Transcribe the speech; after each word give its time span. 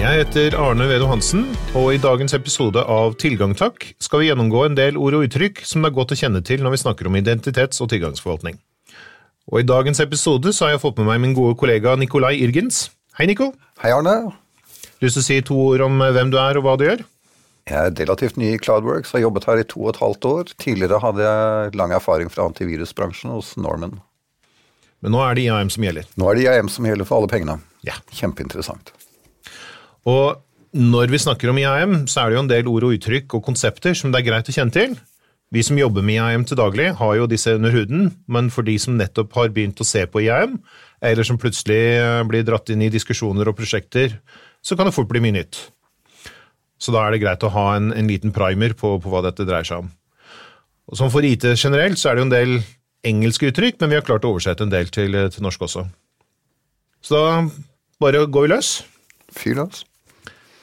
Jeg 0.00 0.22
heter 0.22 0.54
Arne 0.56 0.86
Vedo 0.88 1.04
Hansen, 1.10 1.42
og 1.76 1.90
i 1.92 1.98
dagens 2.00 2.32
episode 2.32 2.80
av 2.88 3.18
Tilgang 3.20 3.50
takk 3.52 3.84
skal 4.00 4.22
vi 4.22 4.30
gjennomgå 4.30 4.62
en 4.64 4.76
del 4.78 4.96
ord 4.96 5.18
og 5.18 5.26
uttrykk 5.26 5.58
som 5.68 5.84
det 5.84 5.90
er 5.90 5.96
godt 5.98 6.14
å 6.14 6.16
kjenne 6.16 6.40
til 6.40 6.62
når 6.64 6.72
vi 6.72 6.78
snakker 6.80 7.10
om 7.10 7.18
identitets- 7.18 7.82
og 7.84 7.90
tilgangsforvaltning. 7.92 8.56
Og 9.52 9.60
i 9.60 9.66
dagens 9.68 10.00
episode 10.00 10.54
så 10.56 10.64
har 10.64 10.72
jeg 10.72 10.82
fått 10.86 11.02
med 11.02 11.10
meg 11.10 11.20
min 11.20 11.34
gode 11.36 11.58
kollega 11.60 11.98
Nikolai 12.00 12.38
Irgens. 12.38 12.86
Hei, 13.18 13.26
Nico. 13.28 13.50
Hei, 13.82 13.90
Arne. 13.92 14.14
Lyst 15.04 15.18
til 15.18 15.20
å 15.20 15.26
si 15.26 15.36
to 15.50 15.58
ord 15.66 15.84
om 15.84 16.00
hvem 16.00 16.32
du 16.32 16.38
er 16.40 16.56
og 16.56 16.64
hva 16.64 16.78
du 16.80 16.86
gjør? 16.86 17.04
Jeg 17.68 17.76
er 17.90 17.92
relativt 18.00 18.40
ny 18.40 18.54
i 18.54 18.62
Cloudworks, 18.62 19.12
har 19.12 19.26
jobbet 19.26 19.50
her 19.50 19.60
i 19.60 19.68
to 19.68 19.84
og 19.84 19.92
et 19.92 20.00
halvt 20.00 20.30
år. 20.30 20.54
Tidligere 20.64 21.02
hadde 21.04 21.28
jeg 21.28 21.76
lang 21.76 21.92
erfaring 21.98 22.32
fra 22.32 22.48
antivirusbransjen 22.48 23.36
hos 23.36 23.52
Norman. 23.60 23.98
Men 25.04 25.12
nå 25.12 25.20
er 25.26 25.36
det 25.36 25.44
IAM 25.44 25.76
som 25.76 25.84
gjelder. 25.84 26.08
Nå 26.16 26.32
er 26.32 26.40
det 26.40 26.48
IAM 26.48 26.72
som 26.72 26.88
gjelder 26.88 27.12
for 27.12 27.20
alle 27.20 27.34
pengene. 27.36 27.60
Ja. 27.84 28.00
Kjempeinteressant. 28.16 28.94
Og 30.08 30.40
når 30.72 31.10
vi 31.10 31.18
snakker 31.18 31.50
om 31.50 31.58
IAM, 31.58 31.94
så 32.06 32.22
er 32.22 32.30
det 32.30 32.36
jo 32.36 32.42
en 32.44 32.50
del 32.50 32.68
ord 32.70 32.86
og 32.86 32.94
uttrykk 32.94 33.34
og 33.34 33.44
konsepter 33.44 33.96
som 33.98 34.12
det 34.12 34.20
er 34.20 34.28
greit 34.28 34.50
å 34.50 34.54
kjenne 34.54 34.74
til. 34.74 34.94
Vi 35.50 35.64
som 35.66 35.78
jobber 35.78 36.04
med 36.06 36.20
IAM 36.20 36.44
til 36.46 36.60
daglig, 36.60 36.92
har 36.94 37.14
jo 37.18 37.26
disse 37.26 37.56
under 37.58 37.74
huden, 37.74 38.12
men 38.30 38.52
for 38.54 38.62
de 38.62 38.76
som 38.78 38.94
nettopp 38.94 39.34
har 39.34 39.50
begynt 39.50 39.82
å 39.82 39.86
se 39.86 40.04
på 40.06 40.22
IAM, 40.22 40.60
eller 41.02 41.26
som 41.26 41.40
plutselig 41.42 41.80
eh, 41.98 42.22
blir 42.28 42.46
dratt 42.46 42.70
inn 42.70 42.84
i 42.86 42.92
diskusjoner 42.92 43.50
og 43.50 43.56
prosjekter, 43.58 44.14
så 44.62 44.78
kan 44.78 44.86
det 44.86 44.94
fort 44.94 45.10
bli 45.10 45.22
mye 45.24 45.40
nytt. 45.40 45.58
Så 46.80 46.94
da 46.94 47.02
er 47.02 47.16
det 47.16 47.22
greit 47.24 47.42
å 47.42 47.50
ha 47.50 47.66
en, 47.80 47.90
en 47.90 48.08
liten 48.08 48.30
primer 48.32 48.76
på, 48.78 48.94
på, 49.02 49.10
hva 49.10 49.24
dette 49.26 49.48
dreier 49.48 49.66
seg 49.66 49.82
om. 49.82 49.90
Og 50.90 51.00
som 51.02 51.10
for 51.10 51.26
IT 51.26 51.48
generelt, 51.56 51.98
så 51.98 52.10
er 52.12 52.16
det 52.16 52.22
jo 52.22 52.28
en 52.28 52.36
del 52.36 52.56
engelske 53.10 53.50
uttrykk, 53.50 53.80
men 53.80 53.90
vi 53.90 53.98
har 53.98 54.06
klart 54.06 54.26
å 54.28 54.30
oversette 54.36 54.62
en 54.62 54.72
del 54.72 54.92
til, 54.94 55.18
til 55.34 55.44
norsk 55.44 55.66
også. 55.66 55.86
Så 57.02 57.16
da 57.16 57.36
bare 58.00 58.22
går 58.30 58.46
vi 58.46 58.54
løs. 58.54 58.74
Fyr 59.34 59.58
løs. 59.64 59.82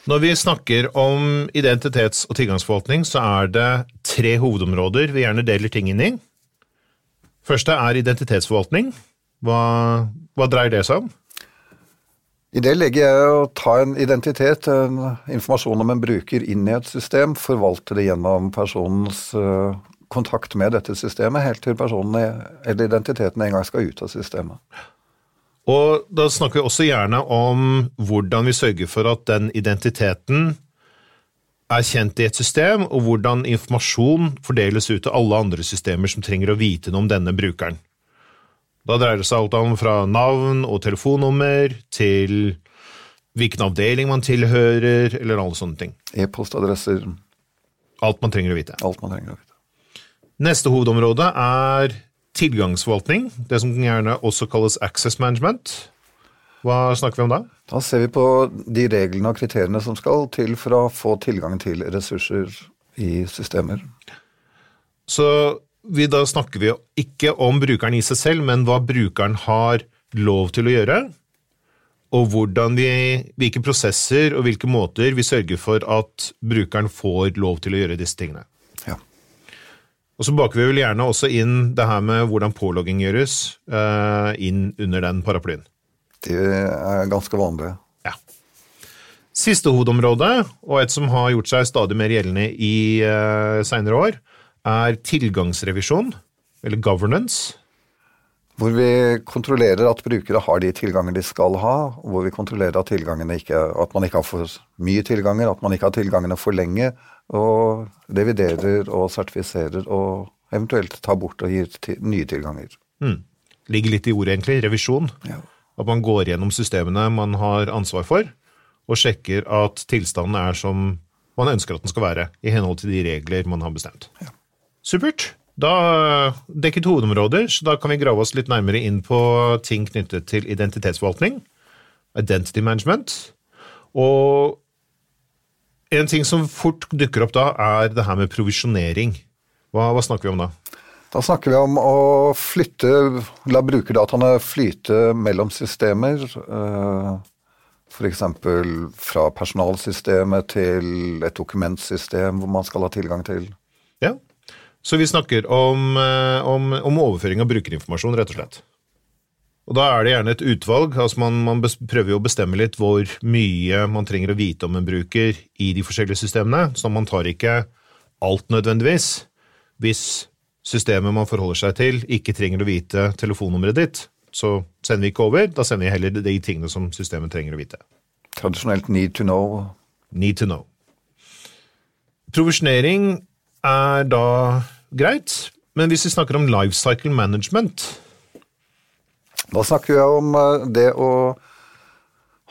Når 0.07 0.21
vi 0.23 0.29
snakker 0.39 0.85
om 0.95 1.49
identitets- 1.51 2.23
og 2.29 2.37
tilgangsforvaltning, 2.39 3.03
så 3.03 3.19
er 3.19 3.49
det 3.51 3.71
tre 4.07 4.37
hovedområder 4.39 5.11
vi 5.11 5.25
gjerne 5.25 5.43
deler 5.43 5.71
ting 5.73 5.89
inn 5.91 5.99
i. 5.99 6.13
Første 7.43 7.75
er 7.75 7.99
identitetsforvaltning. 7.99 8.93
Hva, 9.43 9.59
hva 10.39 10.47
dreier 10.47 10.71
det 10.71 10.85
seg 10.87 11.03
om? 11.03 11.11
I 12.55 12.63
det 12.63 12.77
legger 12.77 13.03
jeg 13.03 13.33
å 13.35 13.45
ta 13.59 13.75
en 13.83 13.97
identitet, 13.99 14.69
en 14.71 15.17
informasjon 15.27 15.83
om 15.83 15.91
en 15.91 16.01
bruker, 16.01 16.45
inn 16.47 16.63
i 16.71 16.77
et 16.77 16.87
system, 16.87 17.35
forvalte 17.35 17.97
det 17.99 18.07
gjennom 18.07 18.47
personens 18.55 19.27
uh, 19.35 19.75
kontakt 20.07 20.55
med 20.55 20.71
dette 20.71 20.95
systemet, 20.95 21.43
helt 21.43 21.65
til 21.67 21.75
personen 21.75 22.15
eller 22.63 22.87
identiteten 22.87 23.43
en 23.43 23.59
gang 23.59 23.67
skal 23.67 23.91
ut 23.91 24.07
av 24.07 24.15
systemet. 24.15 24.63
Og 25.67 26.05
da 26.13 26.29
snakker 26.31 26.61
vi 26.61 26.69
også 26.69 26.87
gjerne 26.87 27.19
om 27.33 27.89
hvordan 27.99 28.47
vi 28.47 28.55
sørger 28.55 28.87
for 28.87 29.09
at 29.11 29.25
den 29.27 29.49
identiteten 29.57 30.53
er 31.67 31.83
kjent 31.83 32.21
i 32.23 32.27
et 32.29 32.37
system, 32.39 32.85
og 32.87 33.03
hvordan 33.03 33.43
informasjon 33.49 34.37
fordeles 34.45 34.87
ut 34.87 35.03
til 35.03 35.11
alle 35.11 35.41
andre 35.43 35.65
systemer 35.67 36.07
som 36.11 36.23
trenger 36.23 36.53
å 36.53 36.59
vite 36.59 36.93
noe 36.93 37.03
om 37.03 37.09
denne 37.11 37.35
brukeren. 37.35 37.81
Da 38.87 38.95
dreier 38.95 39.19
det 39.19 39.27
seg 39.27 39.41
alt 39.41 39.57
om 39.59 39.75
fra 39.75 40.05
navn 40.07 40.63
og 40.63 40.79
telefonnummer 40.85 41.75
til 41.91 42.55
hvilken 43.37 43.67
avdeling 43.67 44.07
man 44.07 44.23
tilhører, 44.23 45.19
eller 45.19 45.41
alle 45.43 45.59
sånne 45.59 45.77
ting. 45.81 45.91
E-postadresser. 46.15 47.03
Alt 48.07 48.23
man 48.23 48.31
trenger 48.33 48.55
å 48.55 48.57
vite. 48.57 48.77
Alt 48.87 49.03
man 49.03 49.11
trenger 49.11 49.35
å 49.35 49.37
vite. 49.37 50.03
Neste 50.47 50.71
hovedområde 50.71 51.27
er 51.33 51.97
tilgangsforvaltning, 52.37 53.29
det 53.49 53.61
som 53.63 53.75
gjerne 53.81 54.17
også 54.25 54.47
kalles 54.51 54.79
access 54.85 55.19
management. 55.19 55.73
Hva 56.65 56.95
snakker 56.97 57.21
vi 57.21 57.25
om 57.27 57.33
da? 57.33 57.43
Da 57.69 57.81
ser 57.83 58.05
vi 58.05 58.13
på 58.13 58.25
de 58.49 58.87
reglene 58.91 59.31
og 59.31 59.39
kriteriene 59.39 59.81
som 59.83 59.97
skal 59.99 60.27
til 60.33 60.55
for 60.59 60.75
å 60.77 60.81
få 60.93 61.17
tilgang 61.23 61.57
til 61.61 61.83
ressurser 61.93 62.49
i 62.97 63.25
systemer. 63.29 63.83
Så 65.07 65.27
vi, 65.87 66.07
da 66.11 66.23
snakker 66.27 66.61
vi 66.61 66.73
ikke 66.99 67.33
om 67.43 67.61
brukeren 67.63 67.95
i 67.95 68.03
seg 68.03 68.19
selv, 68.19 68.47
men 68.47 68.65
hva 68.67 68.81
brukeren 68.83 69.37
har 69.47 69.85
lov 70.17 70.51
til 70.55 70.67
å 70.67 70.73
gjøre, 70.73 70.99
og 72.15 72.31
vi, 72.31 72.89
hvilke 73.35 73.61
prosesser 73.63 74.35
og 74.35 74.45
hvilke 74.47 74.67
måter 74.71 75.15
vi 75.15 75.25
sørger 75.27 75.59
for 75.59 75.83
at 75.83 76.29
brukeren 76.39 76.87
får 76.87 77.35
lov 77.35 77.59
til 77.63 77.75
å 77.75 77.81
gjøre 77.81 77.99
disse 77.99 78.15
tingene. 78.15 78.45
Og 80.17 80.25
så 80.25 80.33
baker 80.33 80.57
vi 80.57 80.69
vel 80.71 80.79
gjerne 80.81 81.05
også 81.05 81.29
inn 81.29 81.75
det 81.77 81.85
her 81.85 82.01
med 82.01 82.25
hvordan 82.31 82.55
pålogging 82.57 83.03
gjøres, 83.03 83.57
uh, 83.69 84.33
inn 84.41 84.71
under 84.81 85.03
den 85.05 85.21
paraplyen. 85.25 85.61
Det 86.25 86.37
er 86.37 87.11
ganske 87.11 87.37
vanlig. 87.37 87.75
Ja. 88.07 88.15
Siste 89.37 89.69
hovedområde, 89.69 90.31
og 90.65 90.81
et 90.81 90.93
som 90.93 91.05
har 91.13 91.29
gjort 91.35 91.51
seg 91.51 91.69
stadig 91.69 91.99
mer 91.99 92.09
gjeldende 92.09 92.47
i 92.49 92.73
uh, 93.05 93.61
seinere 93.67 94.01
år, 94.07 94.17
er 94.67 94.97
tilgangsrevisjon, 95.05 96.09
eller 96.65 96.81
governance. 96.81 97.53
Hvor 98.57 98.73
vi 98.73 98.89
kontrollerer 99.27 99.85
at 99.85 99.99
brukere 100.01 100.39
har 100.41 100.61
de 100.63 100.71
tilganger 100.73 101.13
de 101.13 101.21
skal 101.25 101.59
ha, 101.61 101.75
og 101.93 102.07
hvor 102.09 102.23
vi 102.25 102.33
kontrollerer 102.33 102.79
at, 102.79 102.89
ikke, 102.91 103.59
at 103.83 103.93
man 103.93 104.07
ikke 104.07 104.17
har 104.17 104.25
for 104.25 104.49
mye 104.81 105.03
tilganger, 105.05 105.51
at 105.51 105.61
man 105.61 105.75
ikke 105.75 105.85
har 105.85 105.93
tilgangene 105.93 106.37
for 106.41 106.57
lenge, 106.57 106.89
og 107.29 107.85
reviderer 108.09 108.89
og 108.89 109.11
sertifiserer 109.13 109.85
og 109.85 110.31
eventuelt 110.55 110.97
tar 111.03 111.19
bort 111.19 111.43
og 111.43 111.53
gir 111.53 111.69
til, 111.83 111.99
nye 112.01 112.25
tilganger. 112.25 112.73
Mm. 113.03 113.19
Ligger 113.69 113.93
litt 113.93 114.07
i 114.09 114.15
ordet, 114.15 114.37
egentlig. 114.37 114.61
Revisjon. 114.63 115.11
Ja. 115.27 115.41
At 115.77 115.85
man 115.85 116.01
går 116.01 116.31
gjennom 116.31 116.49
systemene 116.55 117.09
man 117.13 117.35
har 117.37 117.69
ansvar 117.69 118.07
for, 118.07 118.29
og 118.87 118.97
sjekker 118.97 119.45
at 119.45 119.83
tilstanden 119.91 120.39
er 120.39 120.57
som 120.57 120.95
man 121.37 121.51
ønsker 121.53 121.77
at 121.77 121.83
den 121.85 121.91
skal 121.91 122.07
være, 122.07 122.29
i 122.41 122.53
henhold 122.53 122.79
til 122.81 122.95
de 122.95 123.03
regler 123.05 123.49
man 123.49 123.61
har 123.61 123.75
bestemt. 123.75 124.09
Ja. 124.23 124.31
Supert. 124.81 125.35
Da 125.57 125.73
dekket 126.47 126.85
hovedområder, 126.85 127.47
så 127.49 127.65
da 127.65 127.77
kan 127.81 127.89
vi 127.89 127.97
grave 127.97 128.21
oss 128.21 128.35
litt 128.37 128.49
nærmere 128.51 128.83
inn 128.85 129.01
på 129.05 129.17
ting 129.65 129.87
knyttet 129.89 130.27
til 130.29 130.45
identitetsforvaltning, 130.45 131.39
identity 132.17 132.61
management, 132.61 133.15
og 133.97 134.59
en 135.97 136.09
ting 136.09 136.25
som 136.27 136.45
fort 136.51 136.85
dukker 136.91 137.25
opp 137.25 137.33
da, 137.33 137.47
er 137.57 137.89
det 137.95 138.05
her 138.05 138.19
med 138.19 138.29
provisjonering. 138.33 139.15
Hva, 139.73 139.89
hva, 139.95 140.03
snakker 140.03 140.29
vi 140.29 140.33
om 140.35 140.43
da? 140.43 140.51
Da 141.13 141.23
snakker 141.23 141.53
vi 141.53 141.57
om 141.57 141.79
å 141.79 141.95
flytte, 142.37 142.91
la 143.49 143.63
brukerdataene 143.63 144.35
flyte 144.43 145.15
mellom 145.15 145.49
systemer. 145.53 146.21
Eh, 146.27 147.11
F.eks. 147.87 148.21
fra 148.99 149.29
personalsystemet 149.33 150.51
til 150.53 151.23
et 151.23 151.37
dokumentsystem 151.39 152.43
hvor 152.43 152.51
man 152.59 152.67
skal 152.67 152.83
ha 152.85 152.91
tilgang 152.93 153.23
til. 153.25 153.47
Ja, 154.03 154.13
så 154.85 154.97
vi 154.99 155.07
snakker 155.07 155.47
om, 155.51 155.97
eh, 155.97 156.47
om, 156.47 156.73
om 156.73 156.99
overføring 157.03 157.43
av 157.43 157.49
brukerinformasjon, 157.51 158.17
rett 158.17 158.33
og 158.33 158.39
slett. 158.39 158.59
Og 159.67 159.75
Da 159.75 159.83
er 159.91 160.03
det 160.03 160.13
gjerne 160.13 160.31
et 160.31 160.45
utvalg. 160.53 160.95
altså 160.95 161.19
Man, 161.19 161.43
man 161.43 161.61
prøver 161.61 162.13
jo 162.13 162.19
å 162.21 162.23
bestemme 162.23 162.55
litt 162.55 162.77
hvor 162.79 163.03
mye 163.21 163.83
man 163.91 164.07
trenger 164.07 164.31
å 164.31 164.39
vite 164.39 164.65
om 164.65 164.77
en 164.79 164.87
bruker 164.87 165.35
i 165.59 165.73
de 165.75 165.83
forskjellige 165.83 166.23
systemene, 166.23 166.71
så 166.79 166.89
man 166.89 167.05
tar 167.05 167.27
ikke 167.27 167.65
alt 168.23 168.47
nødvendigvis. 168.47 169.27
Hvis 169.83 170.27
systemet 170.65 171.13
man 171.13 171.27
forholder 171.27 171.59
seg 171.59 171.75
til, 171.75 171.99
ikke 172.07 172.35
trenger 172.35 172.63
å 172.63 172.69
vite 172.69 173.11
telefonnummeret 173.19 173.75
ditt, 173.75 174.07
så 174.31 174.61
sender 174.85 175.07
vi 175.07 175.11
ikke 175.11 175.27
over. 175.27 175.51
Da 175.51 175.67
sender 175.67 175.87
vi 175.87 175.91
heller 175.91 176.15
de 176.15 176.39
tingene 176.39 176.71
som 176.71 176.87
systemet 176.95 177.31
trenger 177.35 177.55
å 177.55 177.59
vite. 177.59 177.79
Tradisjonelt 178.39 178.87
need 178.87 179.15
to 179.19 179.27
know. 179.27 179.75
Need 180.11 180.39
to 180.39 180.47
know. 180.47 180.63
Provisjonering 182.31 183.26
er 183.65 184.03
da 184.09 184.25
greit, 184.91 185.51
men 185.77 185.89
hvis 185.89 186.05
vi 186.07 186.13
snakker 186.13 186.37
om 186.37 186.49
lifecycle 186.51 187.13
management 187.13 187.85
da 189.51 189.63
snakker 189.63 189.93
vi 189.93 190.01
om 190.01 190.35
eh, 190.35 190.65
det 190.75 190.89
å 190.93 191.11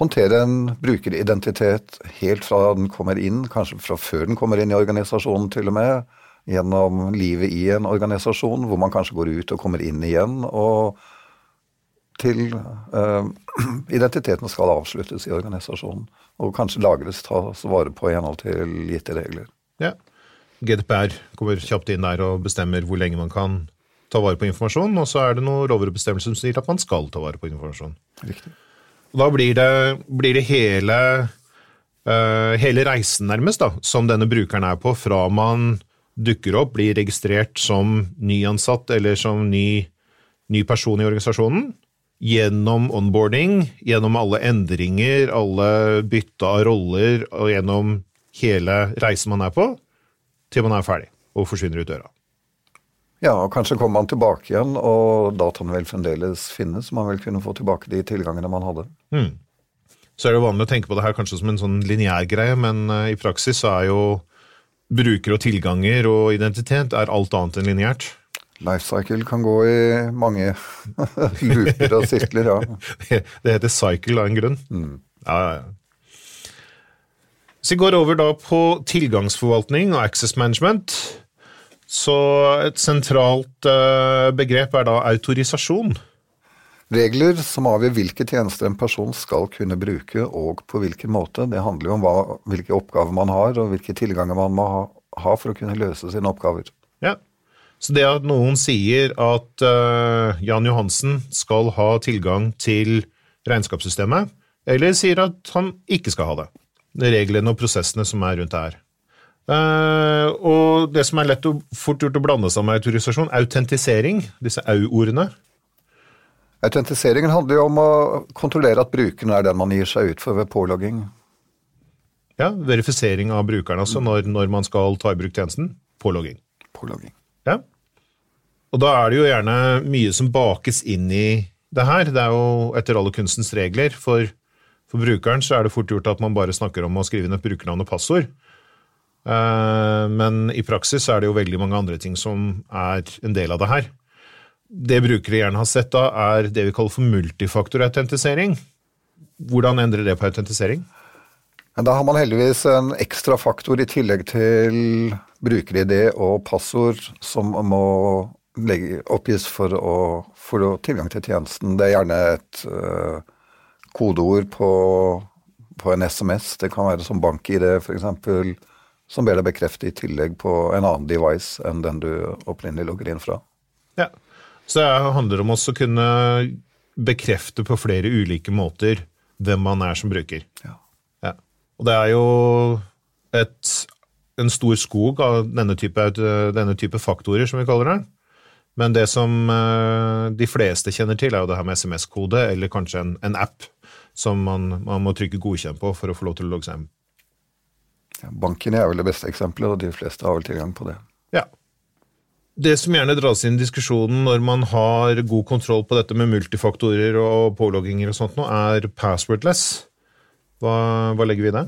håndtere 0.00 0.43
en 0.44 0.56
brukeridentitet 0.81 1.99
helt 2.20 2.44
fra 2.44 2.75
den 2.76 2.88
kommer 2.93 3.20
inn, 3.20 3.44
kanskje 3.53 3.81
fra 3.81 3.97
før 4.00 4.26
den 4.29 4.38
kommer 4.38 4.61
inn 4.61 4.73
i 4.73 4.76
organisasjonen 4.76 5.50
til 5.53 5.73
og 5.73 5.76
med, 5.76 6.17
gjennom 6.47 7.09
livet 7.17 7.50
i 7.50 7.64
en 7.75 7.88
organisasjon, 7.88 8.69
hvor 8.69 8.79
man 8.81 8.93
kanskje 8.94 9.17
går 9.17 9.32
ut 9.41 9.55
og 9.56 9.61
kommer 9.61 9.82
inn 9.82 10.05
igjen, 10.06 10.44
og 10.47 11.00
til 12.20 12.52
uh, 12.55 13.26
identiteten 13.99 14.52
skal 14.52 14.70
avsluttes 14.76 15.26
i 15.26 15.35
organisasjonen, 15.35 16.05
og 16.38 16.52
kanskje 16.56 16.85
lagres, 16.85 17.25
tas 17.26 17.64
vare 17.67 17.91
på 17.91 18.12
i 18.12 18.14
henhold 18.14 18.38
til 18.44 18.76
gitte 18.93 19.17
regler. 19.17 19.49
Ja. 19.82 19.97
GDPR 20.64 21.14
kommer 21.37 21.61
kjapt 21.61 21.91
inn 21.93 22.05
der 22.06 22.23
og 22.25 22.44
bestemmer 22.47 22.85
hvor 22.87 23.00
lenge 23.00 23.19
man 23.20 23.32
kan 23.32 23.64
ta 24.12 24.20
vare 24.23 24.38
på 24.38 24.47
informasjon, 24.49 24.94
og 25.00 25.08
så 25.11 25.25
er 25.25 25.37
det 25.37 25.44
noen 25.44 25.67
lover 25.70 25.91
og 25.91 25.97
bestemmelser 25.97 26.32
som 26.32 26.38
sier 26.38 26.56
at 26.58 26.69
man 26.70 26.81
skal 26.81 27.11
ta 27.12 27.20
vare 27.23 27.41
på 27.41 27.50
informasjon. 27.50 27.97
Riktig. 28.26 28.53
Da 29.17 29.29
blir 29.32 29.56
det, 29.56 29.70
blir 30.06 30.37
det 30.37 30.44
hele, 30.49 30.99
uh, 32.08 32.53
hele 32.61 32.85
reisen, 32.87 33.29
nærmest, 33.31 33.62
da, 33.62 33.73
som 33.82 34.08
denne 34.08 34.29
brukeren 34.31 34.67
er 34.69 34.79
på, 34.81 34.94
fra 34.99 35.26
man 35.32 35.76
dukker 36.17 36.56
opp, 36.62 36.75
blir 36.76 36.97
registrert 36.97 37.59
som 37.61 37.99
nyansatt 38.17 38.91
eller 38.97 39.19
som 39.20 39.49
ny, 39.50 39.85
ny 40.52 40.62
person 40.69 41.00
i 41.00 41.09
organisasjonen, 41.09 41.70
gjennom 42.23 42.88
onboarding, 42.97 43.67
gjennom 43.85 44.17
alle 44.17 44.41
endringer, 44.49 45.29
alle 45.35 46.02
bytte 46.09 46.49
av 46.49 46.62
roller, 46.69 47.26
og 47.29 47.50
gjennom 47.52 47.99
hele 48.41 48.79
reisen 49.02 49.35
man 49.35 49.44
er 49.44 49.52
på, 49.52 49.75
til 50.53 50.67
man 50.67 50.77
er 50.79 50.87
ferdig 50.87 51.11
og 51.37 51.49
forsvinner 51.51 51.83
ut 51.83 51.91
døra. 51.91 52.09
Ja, 53.25 53.33
og 53.33 53.51
kanskje 53.55 53.79
kommer 53.81 54.03
man 54.03 54.11
tilbake 54.11 54.51
igjen, 54.53 54.77
og 54.77 55.37
dataen 55.41 55.73
vil 55.73 55.89
fremdeles 55.89 56.51
finnes. 56.53 56.93
Man 56.93 57.09
vil 57.09 57.21
kunne 57.23 57.41
få 57.45 57.55
tilbake 57.57 57.91
de 57.93 58.03
tilgangene 58.07 58.51
man 58.53 58.65
hadde. 58.67 58.87
Mm. 59.15 59.31
Så 60.17 60.29
er 60.29 60.37
det 60.37 60.45
vanlig 60.45 60.67
å 60.67 60.71
tenke 60.71 60.89
på 60.89 60.97
det 60.97 61.05
her 61.05 61.17
kanskje 61.17 61.41
som 61.41 61.53
en 61.53 61.61
sånn 61.61 61.81
lineær 61.85 62.29
greie, 62.29 62.57
men 62.61 62.87
uh, 62.93 63.09
i 63.13 63.17
praksis 63.21 63.61
så 63.65 63.73
er 63.73 63.89
jo 63.91 64.01
brukere 64.93 65.37
og 65.37 65.43
tilganger 65.43 66.07
og 66.09 66.37
identitet 66.37 66.95
er 66.95 67.11
alt 67.13 67.35
annet 67.37 67.59
enn 67.61 67.69
lineært. 67.73 68.07
Lifecycle 68.65 69.27
kan 69.29 69.43
gå 69.45 69.57
i 69.69 69.81
mange 70.17 70.53
looper 71.51 71.97
og 71.99 72.07
sirkler, 72.09 72.53
ja. 72.53 72.79
det 73.45 73.57
heter 73.57 73.73
cycle 73.73 74.23
av 74.23 74.31
en 74.31 74.39
grunn. 74.39 74.61
Mm. 74.71 74.95
Ja, 75.27 75.41
ja, 75.41 75.59
Så 77.67 77.75
vi 77.75 77.81
går 77.83 77.97
over 77.99 78.15
da 78.15 78.29
på 78.39 78.59
tilgangsforvaltning 78.87 79.91
og 79.91 80.05
access 80.05 80.37
management. 80.39 80.93
Så 81.83 82.15
et 82.63 82.79
sentralt 82.79 83.67
uh, 83.67 84.31
begrep 84.39 84.75
er 84.79 84.85
da 84.87 85.01
autorisasjon. 85.09 85.97
Regler 86.95 87.41
som 87.43 87.67
avgjør 87.67 87.97
hvilke 87.97 88.23
tjenester 88.23 88.69
en 88.69 88.77
person 88.79 89.11
skal 89.19 89.49
kunne 89.51 89.75
bruke, 89.81 90.23
og 90.23 90.63
på 90.71 90.79
hvilken 90.85 91.11
måte. 91.11 91.49
Det 91.51 91.65
handler 91.65 91.91
jo 91.91 91.97
om 91.97 92.05
hva, 92.05 92.13
hvilke 92.47 92.75
oppgaver 92.77 93.17
man 93.19 93.33
har, 93.35 93.59
og 93.59 93.73
hvilke 93.73 93.97
tilganger 93.99 94.39
man 94.39 94.55
må 94.55 94.67
ha, 94.71 94.85
ha, 95.25 95.33
for 95.35 95.51
å 95.51 95.57
kunne 95.59 95.75
løse 95.75 96.12
sine 96.15 96.31
oppgaver. 96.31 96.71
Ja, 97.03 97.17
Så 97.83 97.97
det 97.99 98.07
at 98.07 98.23
noen 98.31 98.55
sier 98.55 99.11
at 99.19 99.67
uh, 99.67 100.39
Jan 100.39 100.71
Johansen 100.71 101.19
skal 101.35 101.73
ha 101.75 101.89
tilgang 101.99 102.53
til 102.62 103.01
regnskapssystemet, 103.51 104.31
eller 104.71 104.95
sier 104.95 105.25
at 105.27 105.51
han 105.59 105.75
ikke 105.91 106.15
skal 106.15 106.31
ha 106.31 106.39
det. 106.45 106.49
Reglene 106.97 107.53
og 107.53 107.59
prosessene 107.61 108.07
som 108.09 108.23
er 108.25 108.41
rundt 108.41 108.55
det 108.55 108.63
her. 108.63 108.77
Uh, 109.47 110.29
og 110.43 110.95
det 110.95 111.05
som 111.07 111.21
er 111.23 111.29
lett 111.31 111.45
og 111.47 111.61
fort 111.77 112.03
gjort 112.03 112.17
å 112.19 112.23
blande 112.23 112.51
sammen 112.51 112.73
med 112.73 112.81
autorisasjon, 112.81 113.31
autentisering, 113.37 114.25
disse 114.43 114.65
au-ordene. 114.67 115.29
Autentiseringen 116.67 117.31
handler 117.31 117.61
jo 117.61 117.67
om 117.69 117.79
å 117.79 117.91
kontrollere 118.35 118.83
at 118.83 118.91
brukeren 118.91 119.35
er 119.37 119.45
den 119.47 119.59
man 119.61 119.75
gir 119.75 119.87
seg 119.87 120.15
ut 120.15 120.25
for 120.25 120.39
ved 120.39 120.51
pålogging. 120.51 121.05
Ja, 122.41 122.51
verifisering 122.51 123.31
av 123.33 123.47
brukeren 123.49 123.81
altså, 123.81 124.03
når, 124.05 124.27
når, 124.29 124.51
man 124.53 124.67
skal 124.67 124.99
ta 125.01 125.15
i 125.15 125.19
bruk 125.21 125.37
tjenesten. 125.37 125.75
Pålogging. 126.03 126.41
Pålogging. 126.77 127.15
Ja. 127.49 127.61
Og 128.75 128.83
da 128.83 128.93
er 128.99 129.13
det 129.13 129.21
jo 129.21 129.29
gjerne 129.29 129.59
mye 129.87 130.17
som 130.17 130.33
bakes 130.35 130.83
inn 130.85 131.07
i 131.09 131.29
det 131.73 131.87
her. 131.87 132.11
Det 132.11 132.21
er 132.21 132.35
jo 132.35 132.75
etter 132.77 132.99
alle 132.99 133.15
kunstens 133.15 133.55
regler. 133.57 133.95
For, 133.95 134.27
for 134.97 135.05
brukeren 135.05 135.45
så 135.45 135.59
er 135.59 135.67
det 135.67 135.75
fort 135.75 135.91
gjort 135.93 136.09
at 136.09 136.23
man 136.25 136.35
bare 136.37 136.55
snakker 136.57 136.87
om 136.87 136.97
å 136.97 137.05
skrive 137.07 137.29
inn 137.29 137.37
et 137.37 137.45
brukernavn 137.45 137.85
og 137.85 137.91
passord. 137.91 138.31
Uh, 139.27 140.07
men 140.09 140.49
i 140.55 140.63
praksis 140.67 141.09
er 141.11 141.21
det 141.21 141.31
jo 141.31 141.37
veldig 141.37 141.61
mange 141.61 141.77
andre 141.77 141.99
ting 142.01 142.15
som 142.19 142.63
er 142.71 143.03
en 143.27 143.37
del 143.37 143.53
av 143.53 143.61
det 143.61 143.71
her. 143.71 143.89
Det 144.67 145.03
brukere 145.03 145.43
gjerne 145.43 145.61
har 145.61 145.69
sett 145.69 145.93
da, 145.95 146.09
er 146.37 146.49
det 146.51 146.69
vi 146.69 146.75
kaller 146.75 146.95
for 146.95 147.07
multifaktorautentisering. 147.07 148.57
Hvordan 149.51 149.83
endrer 149.83 150.07
det 150.07 150.17
på 150.19 150.27
autentisering? 150.31 150.85
Da 151.77 151.93
har 151.93 152.07
man 152.09 152.17
heldigvis 152.17 152.65
en 152.71 152.95
ekstra 152.97 153.37
faktor 153.37 153.83
i 153.83 153.89
tillegg 153.89 154.25
til 154.31 155.13
bruker-ID 155.45 156.15
og 156.15 156.41
passord 156.49 157.03
som 157.21 157.53
må 157.69 157.85
legge, 158.57 159.03
oppgis 159.13 159.45
for 159.51 159.75
å 159.77 159.97
få 160.41 160.77
tilgang 160.87 161.11
til 161.13 161.27
tjenesten. 161.27 161.77
Det 161.77 161.91
er 161.91 161.99
gjerne 161.99 162.21
et 162.39 162.63
uh, 162.71 163.19
kodeord 163.97 164.51
på, 164.53 164.71
på, 165.81 165.93
en 165.93 166.05
SMS. 166.05 166.55
Det 166.61 166.71
kan 166.75 166.91
være 166.91 167.07
som 167.07 167.23
bank-ID 167.23 167.65
f.eks. 167.79 168.07
Som 169.09 169.27
ber 169.27 169.39
deg 169.39 169.47
bekrefte 169.47 169.89
i 169.89 169.95
tillegg 169.95 170.35
på 170.41 170.53
en 170.75 170.85
annen 170.85 171.09
device 171.09 171.63
enn 171.67 171.83
den 171.85 172.01
du 172.03 172.11
opprinnelig 172.51 172.89
logger 172.91 173.13
inn 173.13 173.23
fra. 173.23 173.39
Ja, 173.97 174.11
så 174.67 174.83
det 174.83 175.13
handler 175.15 175.43
om 175.43 175.53
også 175.55 175.73
å 175.73 175.79
kunne 175.79 176.07
bekrefte 176.97 177.65
på 177.67 177.77
flere 177.79 178.11
ulike 178.11 178.53
måter 178.55 179.05
hvem 179.43 179.63
man 179.63 179.85
er 179.87 179.97
som 179.99 180.11
bruker. 180.11 180.43
Ja. 180.65 180.75
Ja. 181.25 181.33
Og 181.79 181.89
det 181.89 181.95
er 181.95 182.11
jo 182.15 182.27
et, 183.37 183.73
en 184.41 184.53
stor 184.53 184.77
skog 184.81 185.23
av 185.23 185.47
denne 185.53 185.77
type, 185.79 186.11
denne 186.17 186.77
type, 186.79 187.01
faktorer, 187.03 187.47
som 187.47 187.61
vi 187.61 187.69
kaller 187.69 187.93
det. 187.93 187.99
Men 188.77 188.93
det 188.93 189.07
som 189.09 189.49
eh, 189.49 190.27
de 190.37 190.49
fleste 190.49 190.93
kjenner 190.93 191.17
til, 191.21 191.33
er 191.33 191.45
jo 191.45 191.49
det 191.49 191.57
her 191.57 191.65
med 191.65 191.79
SMS-kode, 191.79 192.43
eller 192.53 192.73
kanskje 192.73 193.05
en, 193.05 193.15
en 193.25 193.39
app 193.41 193.65
som 194.17 194.41
man, 194.43 194.69
man, 194.85 195.05
må 195.05 195.13
trykke 195.17 195.41
godkjent 195.43 195.81
på 195.81 195.93
for 195.97 196.11
å 196.11 196.17
få 196.17 196.29
lov 196.29 196.39
til 196.39 196.49
å 196.49 196.55
logge 196.55 196.69
seg 196.71 196.81
inn. 196.81 196.89
Ja, 198.23 198.33
banken 198.33 198.75
er 198.75 198.89
vel 198.89 199.03
det 199.03 199.07
beste 199.11 199.29
eksempelet, 199.29 199.75
og 199.75 199.83
de 199.83 199.93
fleste 199.93 200.25
har 200.25 200.39
vel 200.39 200.47
tilgang 200.47 200.73
på 200.77 200.89
det. 200.89 200.97
Ja. 201.37 201.45
Det 202.57 202.73
som 202.81 202.95
gjerne 202.97 203.19
dras 203.19 203.45
inn 203.45 203.59
i 203.59 203.61
diskusjonen 203.61 204.25
når 204.25 204.41
man 204.45 204.65
har 204.71 205.21
god 205.21 205.45
kontroll 205.51 205.85
på 205.85 205.99
dette 205.99 206.17
med 206.17 206.31
multifaktorer 206.33 207.19
og 207.21 207.59
pålogginger 207.59 208.09
og 208.09 208.17
sånt, 208.17 208.39
nå, 208.41 208.49
er 208.49 208.89
passwordless. 208.97 209.67
Hva, 210.65 210.77
hva 211.12 211.27
legger 211.29 211.45
vi 211.45 211.53
i 211.53 211.59
det? 211.59 211.67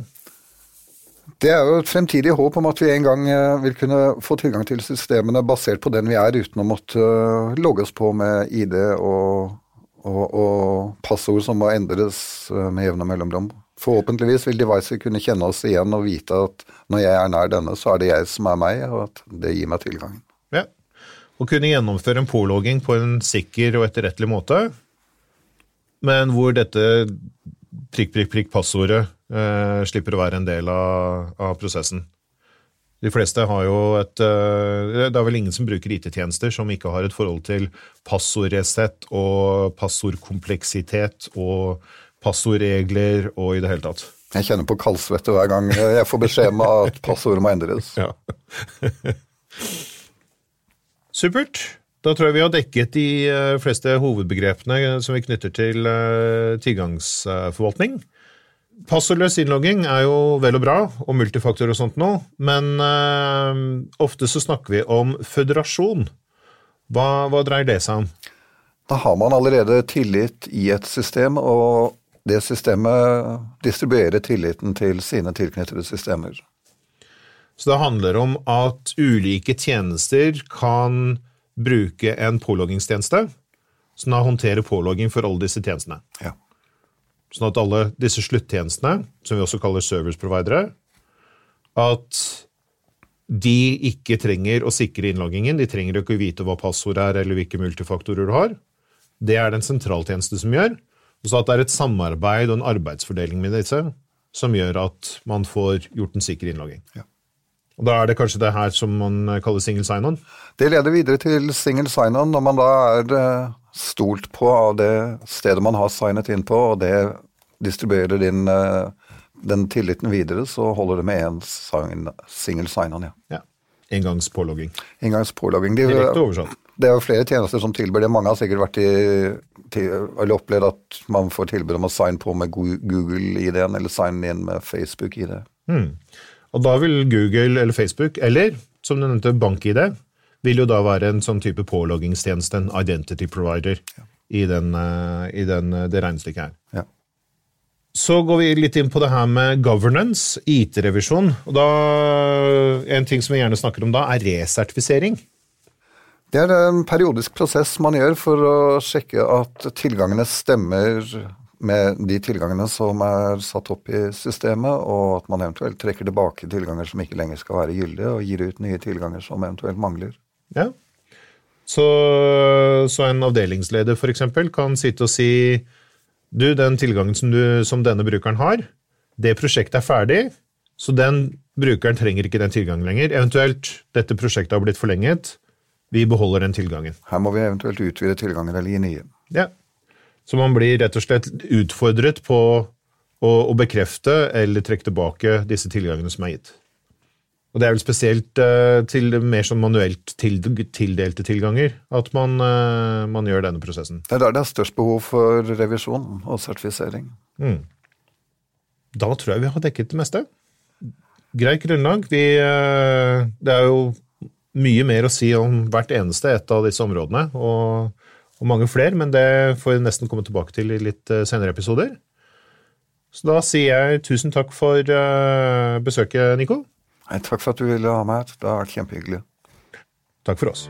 Det 1.39 1.51
er 1.53 1.61
jo 1.69 1.77
et 1.83 1.91
fremtidig 1.91 2.33
håp 2.35 2.57
om 2.59 2.67
at 2.71 2.81
vi 2.81 2.89
en 2.91 3.05
gang 3.05 3.29
eh, 3.31 3.61
vil 3.63 3.77
kunne 3.77 3.99
få 4.25 4.39
tilgang 4.41 4.65
til 4.67 4.81
systemene 4.83 5.45
basert 5.47 5.83
på 5.85 5.93
den 5.93 6.09
vi 6.09 6.17
er, 6.19 6.35
uten 6.35 6.65
å 6.65 6.67
måtte 6.67 6.99
eh, 6.99 7.59
logge 7.61 7.85
oss 7.85 7.93
på 7.95 8.15
med 8.17 8.49
ID 8.49 8.75
og, 8.97 9.53
og, 10.07 10.25
og 10.29 10.93
passord 11.07 11.43
som 11.47 11.59
må 11.61 11.73
endres 11.73 12.21
eh, 12.53 12.71
med 12.75 12.91
jevne 12.91 13.09
mellomrom. 13.09 13.51
Forhåpentligvis 13.79 14.49
vil 14.49 14.59
devicer 14.59 14.99
kunne 15.03 15.23
kjenne 15.23 15.51
oss 15.51 15.65
igjen 15.67 15.95
og 15.95 16.07
vite 16.07 16.39
at 16.49 16.65
når 16.91 17.05
jeg 17.05 17.15
er 17.19 17.31
nær 17.31 17.53
denne, 17.53 17.77
så 17.79 17.95
er 17.95 18.03
det 18.03 18.11
jeg 18.11 18.31
som 18.33 18.51
er 18.51 18.59
meg, 18.59 18.83
og 18.91 19.07
at 19.07 19.23
det 19.45 19.55
gir 19.55 19.71
meg 19.71 19.85
tilgangen. 19.85 20.25
Ja 20.55 20.65
å 21.39 21.47
kunne 21.47 21.71
gjennomføre 21.71 22.23
en 22.23 22.29
pålogging 22.29 22.83
på 22.85 22.97
en 22.99 23.19
sikker 23.25 23.79
og 23.79 23.87
etterrettelig 23.87 24.29
måte, 24.31 24.59
men 26.05 26.33
hvor 26.35 26.55
dette 26.55 26.83
prikk, 27.95 28.13
prikk, 28.15 28.31
prikk 28.33 28.53
passordet 28.53 29.05
eh, 29.31 29.83
slipper 29.89 30.15
å 30.15 30.23
være 30.23 30.41
en 30.41 30.49
del 30.49 30.71
av, 30.71 31.33
av, 31.39 31.57
prosessen. 31.59 32.05
De 33.05 33.13
fleste 33.15 33.45
har 33.47 33.63
jo 33.63 33.79
et 34.01 34.23
eh, 34.25 34.93
Det 35.13 35.15
er 35.15 35.27
vel 35.27 35.39
ingen 35.39 35.55
som 35.55 35.69
bruker 35.69 35.93
IT-tjenester 35.95 36.51
som 36.55 36.71
ikke 36.75 36.91
har 36.91 37.07
et 37.07 37.15
forhold 37.15 37.45
til 37.47 37.69
passordresett 38.09 39.07
og 39.15 39.77
passordkompleksitet 39.79 41.31
og 41.39 41.85
passordregler 42.25 43.31
og 43.37 43.57
i 43.57 43.63
det 43.63 43.71
hele 43.71 43.85
tatt. 43.85 44.03
Jeg 44.35 44.51
kjenner 44.51 44.67
på 44.69 44.77
kaldsvette 44.81 45.33
hver 45.33 45.49
gang 45.49 45.71
jeg 45.73 46.07
får 46.09 46.25
beskjed 46.27 46.51
om 46.53 46.65
at 46.67 46.99
passordet 47.05 47.45
må 47.45 47.53
endres. 47.55 47.95
Ja. 47.97 48.11
Supert. 51.15 51.63
Da 52.07 52.13
tror 52.15 52.29
jeg 52.29 52.37
vi 52.37 52.43
har 52.45 52.53
dekket 52.55 52.93
de 52.95 53.09
eh, 53.31 53.57
fleste 53.63 53.97
hovedbegrepene 54.03 54.99
som 55.03 55.17
vi 55.17 55.25
knytter 55.25 55.55
til 55.55 55.87
eh, 55.89 56.59
tilgangsforvaltning. 56.63 57.99
Passordløs 58.87 59.39
innlogging 59.43 59.83
er 59.91 60.05
jo 60.05 60.39
vel 60.43 60.59
og 60.59 60.63
bra, 60.63 60.77
og 61.03 61.17
multifaktor 61.19 61.71
og 61.73 61.77
sånt 61.79 61.97
noe, 61.99 62.21
men 62.39 62.77
uh, 62.79 63.59
ofte 64.05 64.29
så 64.31 64.43
snakker 64.45 64.77
vi 64.77 64.83
om 64.87 65.17
føderasjon. 65.27 66.07
Hva, 66.95 67.09
hva, 67.33 67.43
dreier 67.45 67.67
det 67.69 67.81
seg 67.85 68.05
om? 68.05 68.07
Da 68.89 69.01
har 69.03 69.19
man 69.21 69.35
allerede 69.37 69.83
tillit 69.91 70.47
i 70.49 70.71
et 70.73 70.87
system, 70.89 71.37
og 71.41 71.99
det 72.29 72.39
systemet 72.45 73.43
distribuerer 73.67 74.23
tilliten 74.25 74.77
til 74.79 75.03
sine 75.05 75.35
tilknyttede 75.37 75.85
systemer. 75.85 76.39
Så 77.59 77.73
det 77.73 77.83
handler 77.83 78.17
om 78.17 78.37
at 78.49 78.95
ulike 78.97 79.57
tjenester 79.59 80.39
kan 80.53 81.19
bruke 81.59 82.15
en 82.15 82.39
påloggingstjeneste 82.39 83.27
som 83.99 84.15
da 84.15 84.23
håndterer 84.23 84.63
pålogging 84.63 85.11
for 85.11 85.27
alle 85.27 85.43
disse 85.43 85.61
tjenestene. 85.65 85.99
Ja. 86.23 86.37
Sånn 87.35 87.51
at 87.51 87.59
alle 87.61 87.89
disse 88.01 88.23
sluttjenestene, 88.25 89.05
som 89.27 89.37
vi 89.37 89.45
også 89.45 89.61
kaller 89.61 89.85
service 89.85 90.21
providere, 90.21 90.71
at 91.79 92.21
de 93.29 93.77
ikke 93.91 94.17
trenger 94.21 94.65
å 94.65 94.73
sikre 94.73 95.11
innloggingen. 95.13 95.59
De 95.61 95.69
trenger 95.69 96.01
ikke 96.01 96.17
å 96.17 96.21
vite 96.21 96.47
hva 96.47 96.57
passordet 96.59 97.11
er, 97.11 97.21
eller 97.23 97.37
hvilke 97.37 97.61
multifaktorer 97.61 98.29
du 98.29 98.33
har. 98.33 98.55
Det 99.21 99.37
er 99.37 99.53
det 99.53 99.61
en 99.61 99.69
sentraltjeneste 99.69 100.41
som 100.41 100.55
gjør. 100.55 100.79
Og 101.23 101.31
så 101.31 101.41
at 101.41 101.49
det 101.49 101.57
er 101.57 101.65
et 101.67 101.75
samarbeid 101.75 102.49
og 102.49 102.61
en 102.61 102.69
arbeidsfordeling 102.73 103.43
med 103.43 103.57
disse 103.59 103.83
som 104.39 104.55
gjør 104.55 104.79
at 104.87 105.13
man 105.29 105.45
får 105.49 105.91
gjort 105.97 106.17
en 106.17 106.25
sikker 106.25 106.53
innlogging. 106.53 106.83
Ja. 106.97 107.05
Og 107.79 107.87
Da 107.87 108.01
er 108.03 108.11
det 108.11 108.19
kanskje 108.19 108.41
det 108.43 108.53
her 108.53 108.71
som 108.75 108.97
man 108.99 109.41
kaller 109.45 109.63
single 109.63 109.87
sign-on? 109.87 110.19
Det 110.59 110.71
leder 110.73 110.91
videre 110.91 111.21
til 111.23 111.53
single 111.55 111.89
sign-on 111.91 112.33
når 112.35 112.43
man 112.43 112.59
da 112.59 112.71
er 112.99 113.17
eh, 113.19 113.53
stolt 113.79 114.31
på 114.35 114.51
av 114.51 114.77
det 114.81 114.93
stedet 115.31 115.63
man 115.63 115.79
har 115.79 115.91
signet 115.95 116.29
inn 116.35 116.43
på, 116.43 116.59
og 116.73 116.81
det 116.83 116.95
distribuerer 117.63 118.19
din, 118.19 118.49
eh, 118.51 119.15
den 119.47 119.69
tilliten 119.71 120.11
videre, 120.11 120.47
så 120.47 120.73
holder 120.75 121.03
det 121.03 121.07
med 121.07 121.23
én 121.23 121.39
single 122.27 122.69
sign-on, 122.69 123.07
ja. 123.11 123.15
ja. 123.31 123.45
Engangspålogging. 123.91 124.71
Engangspålogging. 125.01 125.77
Direkte 125.79 126.21
oversatt. 126.21 126.57
Det 126.79 126.87
er 126.87 126.95
jo 126.95 127.03
flere 127.03 127.27
tjenester 127.27 127.63
som 127.63 127.73
tilbyr 127.75 128.05
det. 128.05 128.11
Mange 128.13 128.31
har 128.31 128.39
sikkert 128.39 128.61
vært 128.61 128.79
i, 128.83 128.91
til, 129.75 129.87
eller 130.21 130.37
opplevd 130.37 130.67
at 130.69 130.99
man 131.11 131.31
får 131.33 131.55
tilbud 131.55 131.79
om 131.79 131.89
å 131.89 131.91
sign 131.91 132.21
på 132.23 132.35
med 132.39 132.53
Google-ID-en, 132.55 133.79
eller 133.79 133.91
sign 133.91 134.21
inn 134.23 134.45
med 134.47 134.63
Facebook-ID. 134.67 135.33
Mm. 135.73 135.89
Og 136.57 136.65
da 136.65 136.75
vil 136.81 137.03
Google 137.11 137.61
eller 137.61 137.77
Facebook, 137.77 138.19
eller 138.25 138.57
som 138.85 139.01
du 139.01 139.07
nevnte, 139.07 139.35
bank-ID, 139.37 139.81
vil 140.47 140.63
jo 140.63 140.69
da 140.71 140.81
være 140.87 141.13
en 141.13 141.25
sånn 141.25 141.43
type 141.45 141.65
påloggingstjeneste, 141.69 142.61
en 142.61 142.71
identity 142.79 143.27
provider, 143.31 143.81
ja. 143.99 144.07
i, 144.31 144.45
den, 144.49 144.71
eh, 144.79 145.27
i 145.43 145.45
den, 145.49 145.73
eh, 145.75 145.89
det 145.91 146.03
regnestykket 146.05 146.45
her. 146.45 146.55
Ja. 146.81 146.85
Så 147.99 148.21
går 148.23 148.39
vi 148.41 148.53
litt 148.61 148.77
inn 148.79 148.93
på 148.93 149.03
det 149.03 149.11
her 149.11 149.27
med 149.27 149.65
governance, 149.65 150.39
IT-revisjon. 150.47 151.33
og 151.47 151.57
da, 151.57 151.67
En 152.87 153.05
ting 153.05 153.21
som 153.25 153.35
vi 153.35 153.41
gjerne 153.43 153.59
snakker 153.59 153.83
om 153.85 153.93
da, 153.93 154.07
er 154.15 154.23
resertifisering. 154.23 155.19
Det 156.31 156.41
er 156.45 156.53
en 156.53 156.85
periodisk 156.85 157.35
prosess 157.35 157.79
man 157.81 157.97
gjør 157.97 158.15
for 158.21 158.45
å 158.45 158.57
sjekke 158.85 159.25
at 159.25 159.71
tilgangene 159.75 160.27
stemmer 160.29 161.01
med 161.59 161.99
de 162.09 162.19
tilgangene 162.23 162.67
som 162.71 163.01
er 163.05 163.41
satt 163.45 163.71
opp 163.75 163.91
i 163.91 164.09
systemet, 164.15 164.85
og 164.87 165.19
at 165.19 165.31
man 165.33 165.43
eventuelt 165.47 165.79
trekker 165.81 166.07
tilbake 166.09 166.49
tilganger 166.51 166.89
som 166.89 167.03
ikke 167.03 167.19
lenger 167.19 167.41
skal 167.41 167.63
være 167.63 167.77
gyldige, 167.79 168.13
og 168.15 168.27
gir 168.27 168.45
ut 168.47 168.63
nye 168.65 168.79
tilganger 168.83 169.25
som 169.25 169.43
eventuelt 169.43 169.81
mangler. 169.81 170.15
Ja. 170.57 170.71
Så, 171.69 171.85
så 172.89 173.09
en 173.09 173.27
avdelingsleder 173.27 173.99
f.eks. 173.99 174.25
kan 174.55 174.79
sitte 174.81 175.05
og 175.05 175.13
si 175.13 175.31
du, 176.31 176.53
den 176.57 176.79
tilgangen 176.81 177.17
som, 177.17 177.33
du, 177.33 177.65
som 177.65 177.83
denne 177.85 178.07
brukeren 178.07 178.39
har, 178.41 178.63
det 179.19 179.35
prosjektet 179.41 179.81
er 179.81 179.85
ferdig, 179.85 180.23
så 180.79 180.95
den 180.95 181.41
brukeren 181.59 181.99
trenger 181.99 182.29
ikke 182.29 182.41
den 182.41 182.55
tilgangen 182.55 182.87
lenger. 182.87 183.11
Eventuelt, 183.11 183.73
dette 183.97 184.17
prosjektet 184.17 184.55
har 184.55 184.63
blitt 184.65 184.81
forlenget, 184.81 185.37
vi 185.91 186.05
beholder 186.09 186.45
den 186.45 186.55
tilgangen. 186.57 186.97
Her 187.09 187.21
må 187.25 187.33
vi 187.35 187.43
eventuelt 187.43 187.81
utvide 187.81 188.17
tilgangen 188.21 188.55
eller 188.55 188.71
gi 188.71 188.81
nye. 188.83 189.05
Ja. 189.35 189.49
Så 190.29 190.37
man 190.37 190.53
blir 190.57 190.77
rett 190.83 190.97
og 190.99 191.05
slett 191.05 191.31
utfordret 191.49 192.21
på 192.27 192.39
å, 192.39 193.31
å 193.31 193.55
bekrefte 193.57 194.29
eller 194.37 194.65
trekke 194.65 194.91
tilbake 194.91 195.43
disse 195.49 195.71
tilgangene 195.73 196.13
som 196.13 196.27
er 196.27 196.37
gitt. 196.37 196.51
Og 197.57 197.63
det 197.63 197.67
er 197.67 197.73
vel 197.73 197.81
spesielt 197.81 198.41
uh, 198.45 198.85
til 198.87 199.17
mer 199.25 199.47
sånn 199.47 199.63
manuelt 199.63 200.13
tildelte 200.21 201.25
tilganger 201.25 201.73
at 201.97 202.11
man, 202.15 202.37
uh, 202.45 203.09
man, 203.09 203.29
gjør 203.29 203.47
denne 203.47 203.63
prosessen. 203.63 204.03
Det 204.05 204.19
er 204.19 204.27
der 204.27 204.37
det 204.37 204.43
er 204.43 204.51
størst 204.51 204.77
behov 204.77 205.01
for 205.09 205.49
revisjon 205.49 206.21
og 206.21 206.43
sertifisering. 206.45 207.09
Mm. 207.41 207.63
Da 209.01 209.09
tror 209.17 209.35
jeg 209.35 209.47
vi 209.47 209.55
har 209.55 209.65
dekket 209.65 209.95
det 209.95 210.01
meste. 210.03 210.23
Greit 211.39 211.65
grunnlag. 211.65 212.05
Vi, 212.13 212.23
uh, 212.37 213.25
det 213.41 213.57
er 213.57 213.71
jo 213.71 213.81
mye 214.59 214.85
mer 214.85 215.09
å 215.09 215.13
si 215.13 215.33
om 215.39 215.65
hvert 215.73 215.93
eneste 215.97 216.35
et 216.35 216.53
av 216.53 216.69
disse 216.69 216.85
områdene, 216.85 217.31
og, 217.33 217.95
og 218.39 218.47
mange 218.51 218.69
flere, 218.71 218.95
men 218.95 219.11
det 219.15 219.59
får 219.59 219.77
vi 219.77 219.85
nesten 219.85 220.11
komme 220.11 220.23
tilbake 220.27 220.55
til 220.55 220.71
i 220.71 220.81
litt 220.83 221.11
senere 221.27 221.51
episoder. 221.55 221.97
Så 223.11 223.27
da 223.27 223.39
sier 223.43 223.73
jeg 223.91 224.03
tusen 224.07 224.35
takk 224.35 224.53
for 224.55 224.85
besøket, 225.83 226.37
Nico. 226.39 226.63
Takk 227.09 227.41
for 227.41 227.55
at 227.55 227.63
du 227.63 227.67
ville 227.71 227.99
ha 227.99 228.05
meg. 228.07 228.31
Det 228.37 228.47
har 228.47 228.61
vært 228.63 228.77
kjempehyggelig. 228.77 229.23
Takk 230.29 230.45
for 230.45 230.53
oss. 230.53 230.69